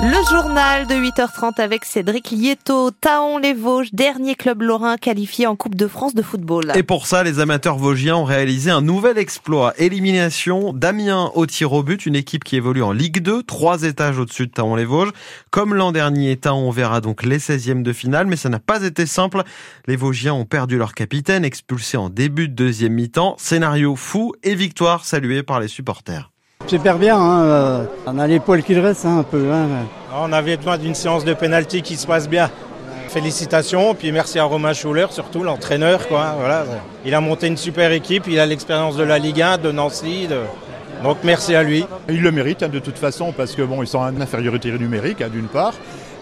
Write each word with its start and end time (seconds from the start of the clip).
Le 0.00 0.30
journal 0.30 0.86
de 0.86 0.94
8h30 0.94 1.60
avec 1.60 1.84
Cédric 1.84 2.30
Lieto, 2.30 2.92
Taon 2.92 3.38
les 3.38 3.52
Vosges, 3.52 3.92
dernier 3.92 4.36
club 4.36 4.62
lorrain 4.62 4.96
qualifié 4.96 5.48
en 5.48 5.56
Coupe 5.56 5.74
de 5.74 5.88
France 5.88 6.14
de 6.14 6.22
football. 6.22 6.70
Et 6.76 6.84
pour 6.84 7.08
ça, 7.08 7.24
les 7.24 7.40
amateurs 7.40 7.78
vosgiens 7.78 8.14
ont 8.14 8.24
réalisé 8.24 8.70
un 8.70 8.80
nouvel 8.80 9.18
exploit. 9.18 9.74
Élimination 9.76 10.72
d'Amiens 10.72 11.32
au 11.34 11.46
tir 11.46 11.72
au 11.72 11.82
but, 11.82 12.06
une 12.06 12.14
équipe 12.14 12.44
qui 12.44 12.54
évolue 12.54 12.84
en 12.84 12.92
Ligue 12.92 13.20
2, 13.20 13.42
trois 13.42 13.82
étages 13.82 14.20
au-dessus 14.20 14.46
de 14.46 14.52
Taon 14.52 14.76
les 14.76 14.84
Vosges. 14.84 15.10
Comme 15.50 15.74
l'an 15.74 15.90
dernier, 15.90 16.36
Taon 16.36 16.70
verra 16.70 17.00
donc 17.00 17.24
les 17.24 17.40
16e 17.40 17.82
de 17.82 17.92
finale, 17.92 18.28
mais 18.28 18.36
ça 18.36 18.48
n'a 18.48 18.60
pas 18.60 18.84
été 18.84 19.04
simple. 19.04 19.42
Les 19.88 19.96
Vosgiens 19.96 20.34
ont 20.34 20.44
perdu 20.44 20.78
leur 20.78 20.94
capitaine, 20.94 21.44
expulsé 21.44 21.96
en 21.96 22.08
début 22.08 22.48
de 22.48 22.54
deuxième 22.54 22.92
mi-temps. 22.92 23.34
Scénario 23.36 23.96
fou 23.96 24.32
et 24.44 24.54
victoire 24.54 25.04
saluée 25.04 25.42
par 25.42 25.58
les 25.58 25.68
supporters. 25.68 26.30
Super 26.68 26.98
bien, 26.98 27.16
hein, 27.16 27.44
euh, 27.44 27.84
on 28.06 28.18
a 28.18 28.26
l'épaule 28.26 28.62
qui 28.62 28.78
reste 28.78 29.06
hein, 29.06 29.20
un 29.20 29.22
peu. 29.22 29.50
Hein. 29.50 29.86
On 30.14 30.30
avait 30.34 30.58
besoin 30.58 30.76
d'une 30.76 30.94
séance 30.94 31.24
de 31.24 31.32
pénalty 31.32 31.80
qui 31.80 31.96
se 31.96 32.06
passe 32.06 32.28
bien. 32.28 32.50
Félicitations, 33.08 33.94
puis 33.94 34.12
merci 34.12 34.38
à 34.38 34.44
Romain 34.44 34.74
Schuller, 34.74 35.06
surtout 35.08 35.42
l'entraîneur. 35.42 36.06
Quoi, 36.08 36.34
voilà. 36.38 36.66
Il 37.06 37.14
a 37.14 37.22
monté 37.22 37.46
une 37.46 37.56
super 37.56 37.90
équipe, 37.92 38.24
il 38.28 38.38
a 38.38 38.44
l'expérience 38.44 38.98
de 38.98 39.02
la 39.02 39.18
Ligue 39.18 39.40
1, 39.40 39.56
de 39.56 39.72
Nancy. 39.72 40.28
Donc 41.02 41.16
merci 41.24 41.54
à 41.54 41.62
lui. 41.62 41.86
Il 42.10 42.20
le 42.20 42.32
mérite 42.32 42.64
de 42.64 42.78
toute 42.80 42.98
façon 42.98 43.32
parce 43.32 43.54
que 43.54 43.62
bon, 43.62 43.82
ils 43.82 43.88
sont 43.88 44.00
en 44.00 44.20
infériorité 44.20 44.70
numérique 44.72 45.22
d'une 45.30 45.48
part. 45.48 45.72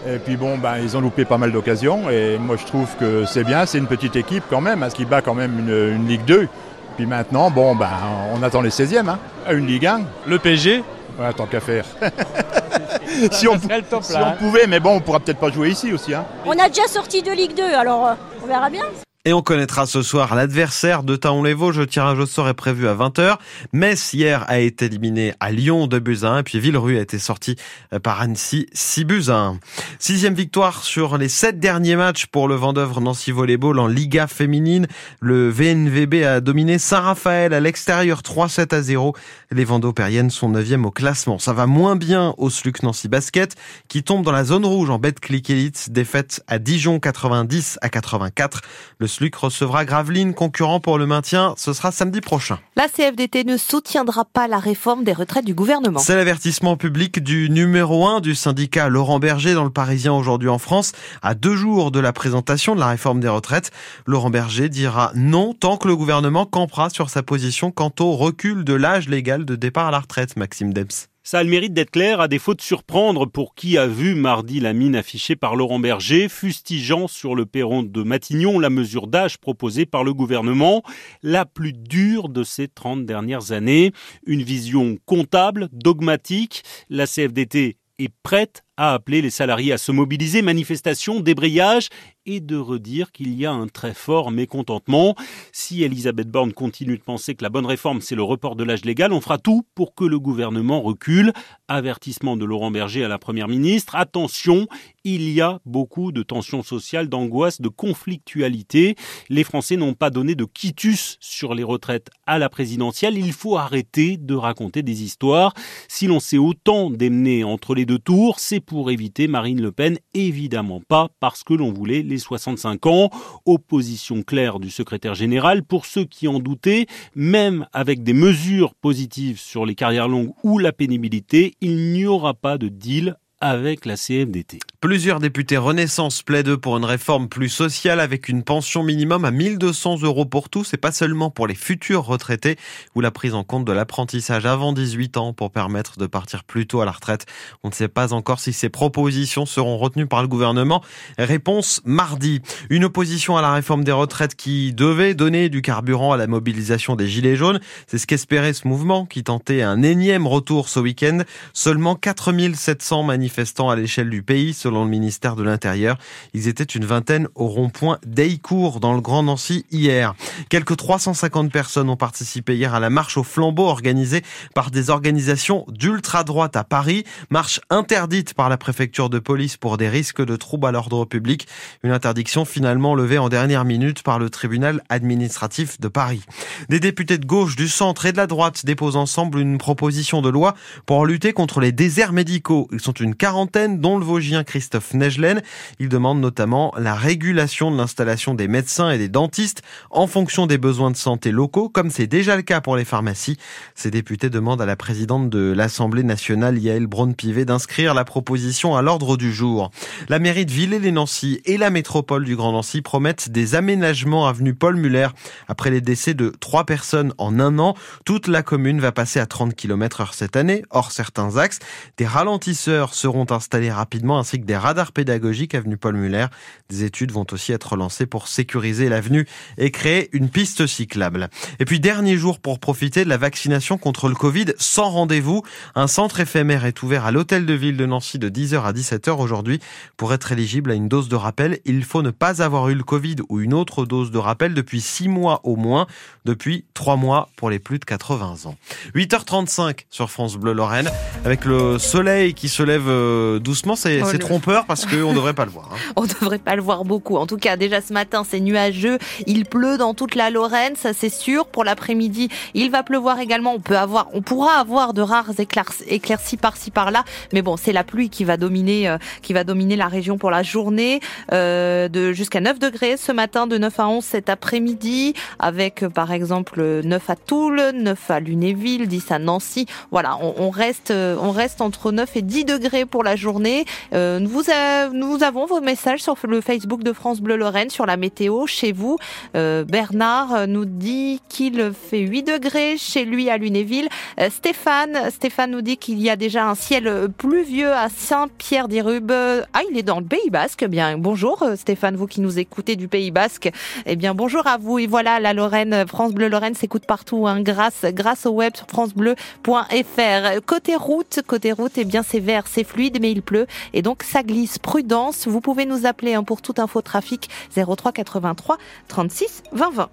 Et 0.07 0.17
puis 0.17 0.37
bon, 0.37 0.57
ben, 0.57 0.75
ils 0.81 0.95
ont 0.95 1.01
loupé 1.01 1.25
pas 1.25 1.37
mal 1.37 1.51
d'occasions. 1.51 2.09
Et 2.09 2.37
moi 2.37 2.55
je 2.57 2.65
trouve 2.65 2.87
que 2.97 3.25
c'est 3.25 3.43
bien, 3.43 3.65
c'est 3.65 3.79
une 3.79 3.87
petite 3.87 4.15
équipe 4.15 4.43
quand 4.49 4.61
même, 4.61 4.87
qui 4.93 5.03
bat 5.03 5.21
quand 5.21 5.35
même 5.35 5.59
une, 5.59 5.95
une 5.95 6.07
Ligue 6.07 6.23
2. 6.23 6.47
Puis 6.97 7.05
maintenant, 7.05 7.51
bon, 7.51 7.75
ben, 7.75 7.89
on 8.33 8.41
attend 8.41 8.61
les 8.61 8.71
16e, 8.71 9.07
hein, 9.07 9.19
à 9.45 9.53
une 9.53 9.67
Ligue 9.67 9.85
1. 9.85 10.01
Le 10.25 10.39
PSG 10.39 10.83
Ouais, 11.19 11.33
tant 11.33 11.45
qu'à 11.45 11.59
faire. 11.59 11.85
si, 13.31 13.47
on, 13.47 13.57
si 13.57 14.15
on, 14.15 14.31
pouvait, 14.37 14.67
mais 14.67 14.79
bon, 14.79 14.97
on 14.97 14.99
pourra 14.99 15.19
peut-être 15.19 15.39
pas 15.39 15.49
jouer 15.49 15.69
ici 15.69 15.93
aussi. 15.93 16.13
Hein. 16.13 16.25
On 16.45 16.51
a 16.51 16.67
déjà 16.69 16.87
sorti 16.87 17.23
de 17.23 17.31
Ligue 17.31 17.55
2, 17.55 17.63
alors 17.63 18.07
euh, 18.07 18.13
on 18.43 18.47
verra 18.47 18.69
bien. 18.69 18.85
Et 19.27 19.33
on 19.33 19.41
connaîtra 19.41 19.85
ce 19.85 20.03
soir 20.03 20.35
l'adversaire 20.35 21.03
de 21.03 21.17
Taon-les-Vosges. 21.17 21.79
Le 21.79 21.85
tirage 21.85 22.17
au 22.17 22.25
sort 22.25 22.47
est 22.47 22.53
prévu 22.53 22.87
à 22.87 22.95
20h. 22.95 23.35
Metz, 23.73 24.13
hier, 24.13 24.45
a 24.47 24.59
été 24.59 24.85
éliminé 24.85 25.33
à 25.41 25.51
Lyon 25.51 25.87
de 25.87 25.99
buts 25.99 26.19
1. 26.23 26.39
Et 26.39 26.43
puis 26.43 26.61
Villerue 26.61 26.97
a 26.97 27.01
été 27.01 27.19
sorti 27.19 27.57
par 28.03 28.21
Annecy 28.21 28.67
6 28.71 29.03
buts 29.03 29.23
1. 29.27 29.59
Sixième 29.99 30.33
victoire 30.33 30.81
sur 30.81 31.17
les 31.17 31.27
sept 31.27 31.59
derniers 31.59 31.97
matchs 31.97 32.27
pour 32.27 32.47
le 32.47 32.55
Vendœuvre 32.55 33.01
Nancy 33.01 33.33
Volleyball 33.33 33.79
en 33.79 33.87
Liga 33.87 34.27
féminine. 34.27 34.87
Le 35.19 35.49
VNVB 35.49 36.23
a 36.23 36.39
dominé 36.39 36.79
Saint-Raphaël 36.79 37.53
à 37.53 37.59
l'extérieur 37.59 38.21
3-7 38.21 38.73
à 38.73 38.81
0. 38.81 39.13
Les 39.51 39.65
Vendopériennes 39.65 40.29
sont 40.29 40.49
9e 40.49 40.85
au 40.85 40.91
classement. 40.91 41.37
Ça 41.37 41.51
va 41.51 41.65
moins 41.65 41.97
bien 41.97 42.33
au 42.37 42.49
Sluc 42.49 42.81
Nancy 42.81 43.09
Basket 43.09 43.57
qui 43.89 44.03
tombe 44.03 44.23
dans 44.23 44.31
la 44.31 44.45
zone 44.45 44.65
rouge 44.65 44.89
en 44.89 44.99
Betclic 44.99 45.49
Elite. 45.49 45.89
Défaite 45.91 46.45
à 46.47 46.59
Dijon 46.59 47.01
90 47.01 47.77
à 47.81 47.89
84. 47.89 48.61
Le 48.99 49.07
Luc 49.19 49.35
recevra 49.35 49.85
Gravelines, 49.85 50.33
concurrent 50.33 50.79
pour 50.79 50.97
le 50.97 51.05
maintien. 51.05 51.53
Ce 51.57 51.73
sera 51.73 51.91
samedi 51.91 52.21
prochain. 52.21 52.59
La 52.75 52.87
CFDT 52.87 53.43
ne 53.43 53.57
soutiendra 53.57 54.25
pas 54.25 54.47
la 54.47 54.59
réforme 54.59 55.03
des 55.03 55.13
retraites 55.13 55.45
du 55.45 55.53
gouvernement. 55.53 55.99
C'est 55.99 56.15
l'avertissement 56.15 56.77
public 56.77 57.23
du 57.23 57.49
numéro 57.49 58.07
1 58.07 58.21
du 58.21 58.35
syndicat 58.35 58.89
Laurent 58.89 59.19
Berger 59.19 59.53
dans 59.53 59.63
le 59.63 59.69
Parisien 59.69 60.13
aujourd'hui 60.13 60.49
en 60.49 60.59
France. 60.59 60.91
À 61.21 61.33
deux 61.33 61.55
jours 61.55 61.91
de 61.91 61.99
la 61.99 62.13
présentation 62.13 62.75
de 62.75 62.79
la 62.79 62.87
réforme 62.87 63.19
des 63.19 63.27
retraites, 63.27 63.71
Laurent 64.05 64.29
Berger 64.29 64.69
dira 64.69 65.11
non 65.15 65.53
tant 65.53 65.77
que 65.77 65.87
le 65.87 65.95
gouvernement 65.95 66.45
campera 66.45 66.89
sur 66.89 67.09
sa 67.09 67.23
position 67.23 67.71
quant 67.71 67.93
au 67.99 68.15
recul 68.15 68.63
de 68.63 68.73
l'âge 68.73 69.09
légal 69.09 69.45
de 69.45 69.55
départ 69.55 69.87
à 69.87 69.91
la 69.91 69.99
retraite, 69.99 70.37
Maxime 70.37 70.73
Debs. 70.73 71.07
Ça 71.27 71.39
a 71.39 71.43
le 71.43 71.49
mérite 71.49 71.73
d'être 71.73 71.91
clair, 71.91 72.21
à 72.21 72.29
défaut 72.29 72.53
de 72.53 72.61
surprendre 72.61 73.25
pour 73.25 73.53
qui 73.53 73.77
a 73.77 73.85
vu 73.85 74.15
mardi 74.15 74.61
la 74.61 74.71
mine 74.71 74.95
affichée 74.95 75.35
par 75.35 75.57
Laurent 75.57 75.77
Berger, 75.77 76.29
fustigeant 76.29 77.09
sur 77.09 77.35
le 77.35 77.45
perron 77.45 77.83
de 77.83 78.01
Matignon 78.01 78.59
la 78.59 78.69
mesure 78.69 79.07
d'âge 79.07 79.37
proposée 79.37 79.85
par 79.85 80.05
le 80.05 80.13
gouvernement, 80.13 80.83
la 81.23 81.43
plus 81.43 81.73
dure 81.73 82.29
de 82.29 82.45
ces 82.45 82.69
30 82.69 83.05
dernières 83.05 83.51
années. 83.51 83.91
Une 84.25 84.41
vision 84.41 84.95
comptable, 85.05 85.67
dogmatique. 85.73 86.63
La 86.89 87.05
CFDT 87.05 87.75
est 87.99 88.13
prête 88.23 88.63
à 88.77 88.93
appeler 88.93 89.21
les 89.21 89.29
salariés 89.29 89.73
à 89.73 89.77
se 89.77 89.91
mobiliser, 89.91 90.41
manifestation, 90.41 91.19
débrayage 91.19 91.89
et 92.27 92.39
de 92.41 92.57
redire 92.57 93.11
qu'il 93.11 93.33
y 93.33 93.45
a 93.45 93.51
un 93.51 93.67
très 93.67 93.93
fort 93.93 94.31
mécontentement. 94.31 95.15
Si 95.51 95.83
Elisabeth 95.83 96.29
Borne 96.29 96.53
continue 96.53 96.97
de 96.97 97.03
penser 97.03 97.35
que 97.35 97.43
la 97.43 97.49
bonne 97.49 97.65
réforme 97.65 98.01
c'est 98.01 98.15
le 98.15 98.23
report 98.23 98.55
de 98.55 98.63
l'âge 98.63 98.85
légal, 98.85 99.13
on 99.13 99.21
fera 99.21 99.37
tout 99.37 99.65
pour 99.73 99.95
que 99.95 100.03
le 100.03 100.19
gouvernement 100.19 100.81
recule. 100.81 101.31
Avertissement 101.69 102.37
de 102.37 102.45
Laurent 102.45 102.69
Berger 102.69 103.03
à 103.03 103.07
la 103.07 103.17
première 103.17 103.47
ministre. 103.47 103.95
Attention, 103.95 104.67
il 105.03 105.29
y 105.29 105.39
a 105.39 105.59
beaucoup 105.65 106.11
de 106.11 106.21
tensions 106.21 106.63
sociales, 106.63 107.07
d'angoisse, 107.07 107.61
de 107.61 107.69
conflictualité. 107.69 108.95
Les 109.29 109.45
Français 109.45 109.77
n'ont 109.77 109.93
pas 109.93 110.09
donné 110.09 110.35
de 110.35 110.43
quitus 110.45 111.17
sur 111.21 111.55
les 111.55 111.63
retraites 111.63 112.09
à 112.25 112.39
la 112.39 112.49
présidentielle. 112.49 113.17
Il 113.17 113.31
faut 113.31 113.57
arrêter 113.57 114.17
de 114.17 114.35
raconter 114.35 114.83
des 114.83 115.03
histoires. 115.03 115.53
Si 115.87 116.07
l'on 116.07 116.19
sait 116.19 116.37
autant 116.37 116.89
démener 116.89 117.45
entre 117.45 117.73
les 117.73 117.85
deux 117.85 117.99
tours, 117.99 118.39
c'est 118.39 118.59
pour 118.67 118.91
éviter 118.91 119.27
Marine 119.27 119.61
Le 119.61 119.71
Pen, 119.71 119.97
évidemment 120.13 120.81
pas 120.87 121.07
parce 121.19 121.43
que 121.43 121.53
l'on 121.53 121.71
voulait 121.71 122.03
les 122.03 122.19
65 122.19 122.85
ans. 122.85 123.09
Opposition 123.45 124.21
claire 124.21 124.59
du 124.59 124.69
secrétaire 124.69 125.15
général. 125.15 125.63
Pour 125.63 125.85
ceux 125.85 126.03
qui 126.03 126.27
en 126.27 126.39
doutaient, 126.39 126.85
même 127.15 127.65
avec 127.73 128.03
des 128.03 128.13
mesures 128.13 128.75
positives 128.75 129.39
sur 129.39 129.65
les 129.65 129.73
carrières 129.73 130.09
longues 130.09 130.33
ou 130.43 130.59
la 130.59 130.73
pénibilité, 130.73 131.55
il 131.61 131.93
n'y 131.93 132.05
aura 132.05 132.33
pas 132.33 132.57
de 132.57 132.67
deal 132.67 133.15
avec 133.39 133.85
la 133.85 133.95
CFDT. 133.95 134.59
Plusieurs 134.79 135.19
députés 135.19 135.57
Renaissance 135.57 136.23
plaident 136.23 136.55
pour 136.55 136.77
une 136.77 136.85
réforme 136.85 137.29
plus 137.29 137.49
sociale 137.49 137.99
avec 137.99 138.29
une 138.29 138.43
pension 138.43 138.83
minimum 138.83 139.25
à 139.25 139.31
1200 139.31 140.01
euros 140.01 140.25
pour 140.25 140.49
tous 140.49 140.73
et 140.73 140.77
pas 140.77 140.91
seulement 140.91 141.29
pour 141.29 141.45
les 141.45 141.55
futurs 141.55 142.05
retraités 142.05 142.57
ou 142.95 143.01
la 143.01 143.11
prise 143.11 143.33
en 143.33 143.43
compte 143.43 143.65
de 143.65 143.71
l'apprentissage 143.71 144.45
avant 144.45 144.73
18 144.73 145.17
ans 145.17 145.33
pour 145.33 145.51
permettre 145.51 145.97
de 145.97 146.07
partir 146.07 146.43
plus 146.43 146.67
tôt 146.67 146.81
à 146.81 146.85
la 146.85 146.91
retraite. 146.91 147.25
On 147.63 147.69
ne 147.69 147.73
sait 147.73 147.87
pas 147.87 148.13
encore 148.13 148.39
si 148.39 148.53
ces 148.53 148.69
propositions 148.69 149.45
seront 149.45 149.77
retenues 149.77 150.07
par 150.07 150.21
le 150.21 150.27
gouvernement. 150.27 150.83
Réponse 151.17 151.81
mardi. 151.85 152.41
Une 152.69 152.85
opposition 152.85 153.37
à 153.37 153.41
la 153.41 153.51
réforme 153.51 153.83
des 153.83 153.91
retraites 153.91 154.35
qui 154.35 154.73
devait 154.73 155.13
donner 155.13 155.49
du 155.49 155.61
carburant 155.61 156.11
à 156.13 156.17
la 156.17 156.27
mobilisation 156.27 156.95
des 156.95 157.07
Gilets 157.07 157.35
jaunes. 157.35 157.59
C'est 157.85 157.97
ce 157.97 158.07
qu'espérait 158.07 158.53
ce 158.53 158.67
mouvement 158.67 159.05
qui 159.05 159.23
tentait 159.23 159.61
un 159.61 159.83
énième 159.83 160.25
retour 160.27 160.69
ce 160.69 160.79
week-end. 160.79 161.19
Seulement 161.53 161.95
4700 161.95 163.03
manifestants 163.03 163.26
à 163.69 163.75
l'échelle 163.75 164.09
du 164.09 164.23
pays 164.23 164.53
selon 164.53 164.83
le 164.83 164.89
ministère 164.89 165.35
de 165.35 165.43
l'Intérieur. 165.43 165.97
Ils 166.33 166.47
étaient 166.47 166.63
une 166.63 166.85
vingtaine 166.85 167.27
au 167.35 167.47
rond-point 167.47 167.99
d'Eicourt 168.05 168.79
dans 168.79 168.93
le 168.93 169.01
Grand 169.01 169.23
Nancy 169.23 169.65
hier. 169.71 170.15
Quelques 170.49 170.75
350 170.75 171.51
personnes 171.51 171.89
ont 171.89 171.97
participé 171.97 172.55
hier 172.55 172.73
à 172.73 172.79
la 172.79 172.89
marche 172.89 173.17
au 173.17 173.23
flambeau 173.23 173.65
organisée 173.65 174.23
par 174.53 174.71
des 174.71 174.89
organisations 174.89 175.65
d'ultra-droite 175.67 176.55
à 176.55 176.63
Paris. 176.63 177.03
Marche 177.29 177.59
interdite 177.69 178.33
par 178.33 178.49
la 178.49 178.57
préfecture 178.57 179.09
de 179.09 179.19
police 179.19 179.57
pour 179.57 179.77
des 179.77 179.89
risques 179.89 180.23
de 180.23 180.35
troubles 180.35 180.67
à 180.67 180.71
l'ordre 180.71 181.05
public. 181.05 181.47
Une 181.83 181.91
interdiction 181.91 182.45
finalement 182.45 182.95
levée 182.95 183.17
en 183.17 183.29
dernière 183.29 183.65
minute 183.65 184.03
par 184.03 184.19
le 184.19 184.29
tribunal 184.29 184.83
administratif 184.89 185.79
de 185.79 185.87
Paris. 185.87 186.21
Des 186.69 186.79
députés 186.79 187.17
de 187.17 187.25
gauche, 187.25 187.55
du 187.55 187.67
centre 187.67 188.05
et 188.05 188.11
de 188.11 188.17
la 188.17 188.27
droite 188.27 188.65
déposent 188.65 188.95
ensemble 188.95 189.39
une 189.39 189.57
proposition 189.57 190.21
de 190.21 190.29
loi 190.29 190.55
pour 190.85 191.05
lutter 191.05 191.33
contre 191.33 191.59
les 191.59 191.71
déserts 191.71 192.13
médicaux. 192.13 192.67
Ils 192.71 192.79
sont 192.79 192.93
une 192.93 193.15
quarantaine, 193.17 193.81
dont 193.81 193.97
le 193.97 194.05
Vosgien 194.05 194.43
Christophe 194.43 194.93
Neigelen. 194.93 195.41
Il 195.79 195.89
demande 195.89 196.21
notamment 196.21 196.73
la 196.77 196.95
régulation 196.95 197.71
de 197.71 197.77
l'installation 197.77 198.33
des 198.33 198.47
médecins 198.47 198.89
et 198.91 198.97
des 198.97 199.09
dentistes 199.09 199.61
en 199.89 200.07
fonction 200.07 200.47
des 200.47 200.57
besoins 200.57 200.91
de 200.91 200.97
santé 200.97 201.31
locaux, 201.31 201.69
comme 201.69 201.89
c'est 201.89 202.07
déjà 202.07 202.35
le 202.35 202.41
cas 202.41 202.61
pour 202.61 202.77
les 202.77 202.85
pharmacies. 202.85 203.37
Ces 203.75 203.91
députés 203.91 204.29
demandent 204.29 204.61
à 204.61 204.65
la 204.65 204.75
présidente 204.75 205.29
de 205.29 205.51
l'Assemblée 205.51 206.03
nationale, 206.03 206.57
Yael 206.57 206.87
Braun-Pivet, 206.87 207.45
d'inscrire 207.45 207.93
la 207.93 208.05
proposition 208.05 208.75
à 208.75 208.81
l'ordre 208.81 209.17
du 209.17 209.33
jour. 209.33 209.71
La 210.09 210.19
mairie 210.19 210.45
de 210.45 210.51
Villers-les-Nancy 210.51 211.41
et 211.45 211.57
la 211.57 211.69
métropole 211.69 212.25
du 212.25 212.35
Grand 212.35 212.51
Nancy 212.51 212.81
promettent 212.81 213.29
des 213.29 213.55
aménagements 213.55 214.27
avenue 214.27 214.53
Paul 214.53 214.75
Muller. 214.75 215.07
Après 215.47 215.69
les 215.69 215.81
décès 215.81 216.13
de 216.13 216.31
trois 216.39 216.65
personnes 216.65 217.13
en 217.17 217.39
un 217.39 217.59
an, 217.59 217.75
toute 218.05 218.27
la 218.27 218.43
commune 218.43 218.79
va 218.79 218.91
passer 218.91 219.19
à 219.19 219.25
30 219.25 219.55
km 219.55 220.01
heure 220.01 220.13
cette 220.13 220.35
année, 220.35 220.63
hors 220.69 220.91
certains 220.91 221.37
axes. 221.37 221.59
Des 221.97 222.05
ralentisseurs 222.05 222.93
seront 223.07 223.31
installés 223.31 223.71
rapidement 223.71 224.19
ainsi 224.19 224.37
que 224.37 224.45
des 224.45 224.57
radars 224.57 224.91
pédagogiques 224.91 225.55
avenue 225.55 225.77
Paul 225.77 225.95
Muller. 225.95 226.25
Des 226.67 226.83
études 226.83 227.13
vont 227.13 227.25
aussi 227.31 227.53
être 227.53 227.77
lancées 227.77 228.05
pour 228.05 228.27
sécuriser 228.27 228.89
l'avenue 228.89 229.25
et 229.57 229.71
créer 229.71 230.09
une 230.11 230.27
piste 230.27 230.67
cyclable. 230.67 231.29
Et 231.61 231.63
puis 231.63 231.79
dernier 231.79 232.17
jour 232.17 232.41
pour 232.41 232.59
profiter 232.59 233.05
de 233.05 233.09
la 233.09 233.15
vaccination 233.15 233.77
contre 233.77 234.09
le 234.09 234.15
Covid 234.15 234.47
sans 234.57 234.89
rendez-vous. 234.89 235.41
Un 235.73 235.87
centre 235.87 236.19
éphémère 236.19 236.65
est 236.65 236.83
ouvert 236.83 237.05
à 237.05 237.11
l'hôtel 237.11 237.45
de 237.45 237.53
ville 237.53 237.77
de 237.77 237.85
Nancy 237.85 238.19
de 238.19 238.27
10h 238.27 238.61
à 238.63 238.73
17h 238.73 239.11
aujourd'hui. 239.11 239.61
Pour 239.95 240.13
être 240.13 240.33
éligible 240.33 240.71
à 240.71 240.73
une 240.73 240.89
dose 240.89 241.07
de 241.07 241.15
rappel, 241.15 241.59
il 241.63 241.85
faut 241.85 242.01
ne 242.01 242.11
pas 242.11 242.41
avoir 242.43 242.67
eu 242.67 242.75
le 242.75 242.83
Covid 242.83 243.15
ou 243.29 243.39
une 243.39 243.53
autre 243.53 243.85
dose 243.85 244.11
de 244.11 244.17
rappel 244.17 244.53
depuis 244.53 244.81
6 244.81 245.07
mois 245.07 245.39
au 245.45 245.55
moins, 245.55 245.87
depuis 246.25 246.65
3 246.73 246.97
mois 246.97 247.29
pour 247.37 247.49
les 247.49 247.59
plus 247.59 247.79
de 247.79 247.85
80 247.85 248.49
ans. 248.49 248.57
8h35 248.95 249.85
sur 249.89 250.11
France 250.11 250.35
Bleu 250.35 250.51
Lorraine 250.51 250.91
avec 251.23 251.45
le 251.45 251.79
soleil 251.79 252.33
qui 252.33 252.49
se 252.49 252.63
lève 252.63 252.89
euh, 252.97 253.39
doucement, 253.39 253.75
c'est 253.75 254.01
Oh, 254.03 254.17
trompeur 254.17 254.65
parce 254.65 254.85
qu'on 254.85 255.09
ne 255.11 255.15
devrait 255.15 255.33
pas 255.33 255.45
le 255.45 255.51
voir. 255.51 255.69
hein. 255.73 255.77
On 255.95 256.05
devrait 256.05 256.39
pas 256.39 256.55
le 256.55 256.61
voir 256.61 256.83
beaucoup. 256.85 257.15
En 257.17 257.27
tout 257.27 257.37
cas, 257.37 257.55
déjà 257.57 257.81
ce 257.81 257.93
matin, 257.93 258.23
c'est 258.27 258.39
nuageux. 258.39 258.97
Il 259.25 259.45
pleut 259.45 259.77
dans 259.77 259.93
toute 259.93 260.15
la 260.15 260.29
Lorraine, 260.29 260.75
ça 260.75 260.93
c'est 260.93 261.09
sûr. 261.09 261.47
Pour 261.47 261.63
l'après-midi, 261.63 262.29
il 262.53 262.71
va 262.71 262.83
pleuvoir 262.83 263.19
également. 263.19 263.53
On 263.53 263.59
peut 263.59 263.77
avoir, 263.77 264.07
on 264.13 264.21
pourra 264.21 264.53
avoir 264.59 264.93
de 264.93 265.01
rares 265.01 265.31
éclairci- 265.39 265.83
éclaircies 265.87 266.37
par-ci 266.37 266.71
par-là. 266.71 267.03
Mais 267.33 267.41
bon, 267.41 267.57
c'est 267.57 267.73
la 267.73 267.83
pluie 267.83 268.09
qui 268.09 268.23
va 268.23 268.37
dominer, 268.37 268.89
euh, 268.89 268.97
qui 269.21 269.33
va 269.33 269.43
dominer 269.43 269.75
la 269.75 269.87
région 269.87 270.17
pour 270.17 270.31
la 270.31 270.43
journée. 270.43 270.99
Euh, 271.33 271.87
de 271.89 272.11
jusqu'à 272.13 272.41
9 272.41 272.59
degrés 272.59 272.97
ce 272.97 273.11
matin, 273.11 273.47
de 273.47 273.57
9 273.57 273.79
à 273.79 273.87
11 273.87 274.03
cet 274.03 274.29
après-midi, 274.29 275.13
avec 275.39 275.83
euh, 275.83 275.89
par 275.89 276.11
exemple 276.11 276.81
9 276.83 277.09
à 277.09 277.15
Toul, 277.15 277.61
9 277.73 278.11
à 278.11 278.19
Lunéville, 278.19 278.87
10 278.87 279.11
à 279.11 279.19
Nancy. 279.19 279.65
Voilà, 279.91 280.17
on, 280.21 280.33
on 280.37 280.49
reste, 280.49 280.91
euh, 280.91 281.15
on 281.21 281.31
reste 281.31 281.61
entre 281.61 281.91
9 281.91 282.15
et 282.17 282.21
10 282.21 282.45
degrés 282.45 282.85
pour 282.87 283.03
la 283.03 283.15
journée. 283.15 283.65
Euh, 283.93 284.19
vous 284.23 284.43
a- 284.51 284.89
nous 284.89 285.23
avons 285.23 285.45
vos 285.45 285.61
messages 285.61 286.01
sur 286.01 286.15
le 286.27 286.41
Facebook 286.41 286.83
de 286.83 286.93
France 286.93 287.19
Bleu 287.21 287.35
Lorraine 287.37 287.69
sur 287.69 287.85
la 287.85 287.97
météo 287.97 288.45
chez 288.47 288.71
vous. 288.71 288.97
Euh, 289.35 289.63
Bernard 289.63 290.47
nous 290.47 290.65
dit 290.65 291.21
qu'il 291.29 291.71
fait 291.73 291.99
8 291.99 292.23
degrés 292.23 292.77
chez 292.77 293.05
lui 293.05 293.29
à 293.29 293.37
Lunéville. 293.37 293.89
Euh, 294.19 294.29
Stéphane, 294.29 295.09
Stéphane 295.11 295.51
nous 295.51 295.61
dit 295.61 295.77
qu'il 295.77 296.01
y 296.01 296.09
a 296.09 296.15
déjà 296.15 296.47
un 296.47 296.55
ciel 296.55 297.07
pluvieux 297.17 297.71
à 297.73 297.89
Saint-Pierre-des-Rubes. 297.89 299.11
Ah, 299.11 299.61
il 299.71 299.77
est 299.77 299.83
dans 299.83 299.99
le 299.99 300.05
Pays 300.05 300.29
Basque. 300.29 300.63
Eh 300.63 300.67
Bien, 300.67 300.97
bonjour 300.97 301.43
euh, 301.43 301.55
Stéphane, 301.55 301.95
vous 301.95 302.07
qui 302.07 302.21
nous 302.21 302.39
écoutez 302.39 302.75
du 302.75 302.87
Pays 302.87 303.11
Basque. 303.11 303.51
Eh 303.85 303.95
bien, 303.95 304.13
bonjour 304.13 304.45
à 304.47 304.57
vous. 304.57 304.79
Et 304.79 304.87
voilà, 304.87 305.19
la 305.19 305.33
Lorraine, 305.33 305.85
France 305.87 306.13
Bleu 306.13 306.27
Lorraine 306.29 306.55
s'écoute 306.55 306.85
partout, 306.85 307.27
hein, 307.27 307.41
grâce, 307.41 307.85
grâce 307.85 308.25
au 308.25 308.31
web 308.31 308.55
sur 308.55 308.67
francebleu.fr. 308.67 310.41
Côté 310.45 310.75
route, 310.75 311.19
côté 311.27 311.51
route, 311.51 311.73
eh 311.77 311.85
bien, 311.85 312.03
c'est 312.03 312.19
vert, 312.19 312.43
c'est 312.47 312.63
mais 312.99 313.11
il 313.11 313.21
pleut. 313.21 313.47
Et 313.73 313.81
donc, 313.81 314.03
ça 314.03 314.23
glisse. 314.23 314.59
Prudence. 314.59 315.27
Vous 315.27 315.41
pouvez 315.41 315.65
nous 315.65 315.85
appeler 315.85 316.13
hein, 316.13 316.23
pour 316.23 316.41
toute 316.41 316.59
info 316.59 316.81
trafic 316.81 317.29
03 317.55 317.91
83 317.91 318.57
36 318.87 319.43
20 319.51 319.71
20. 319.71 319.89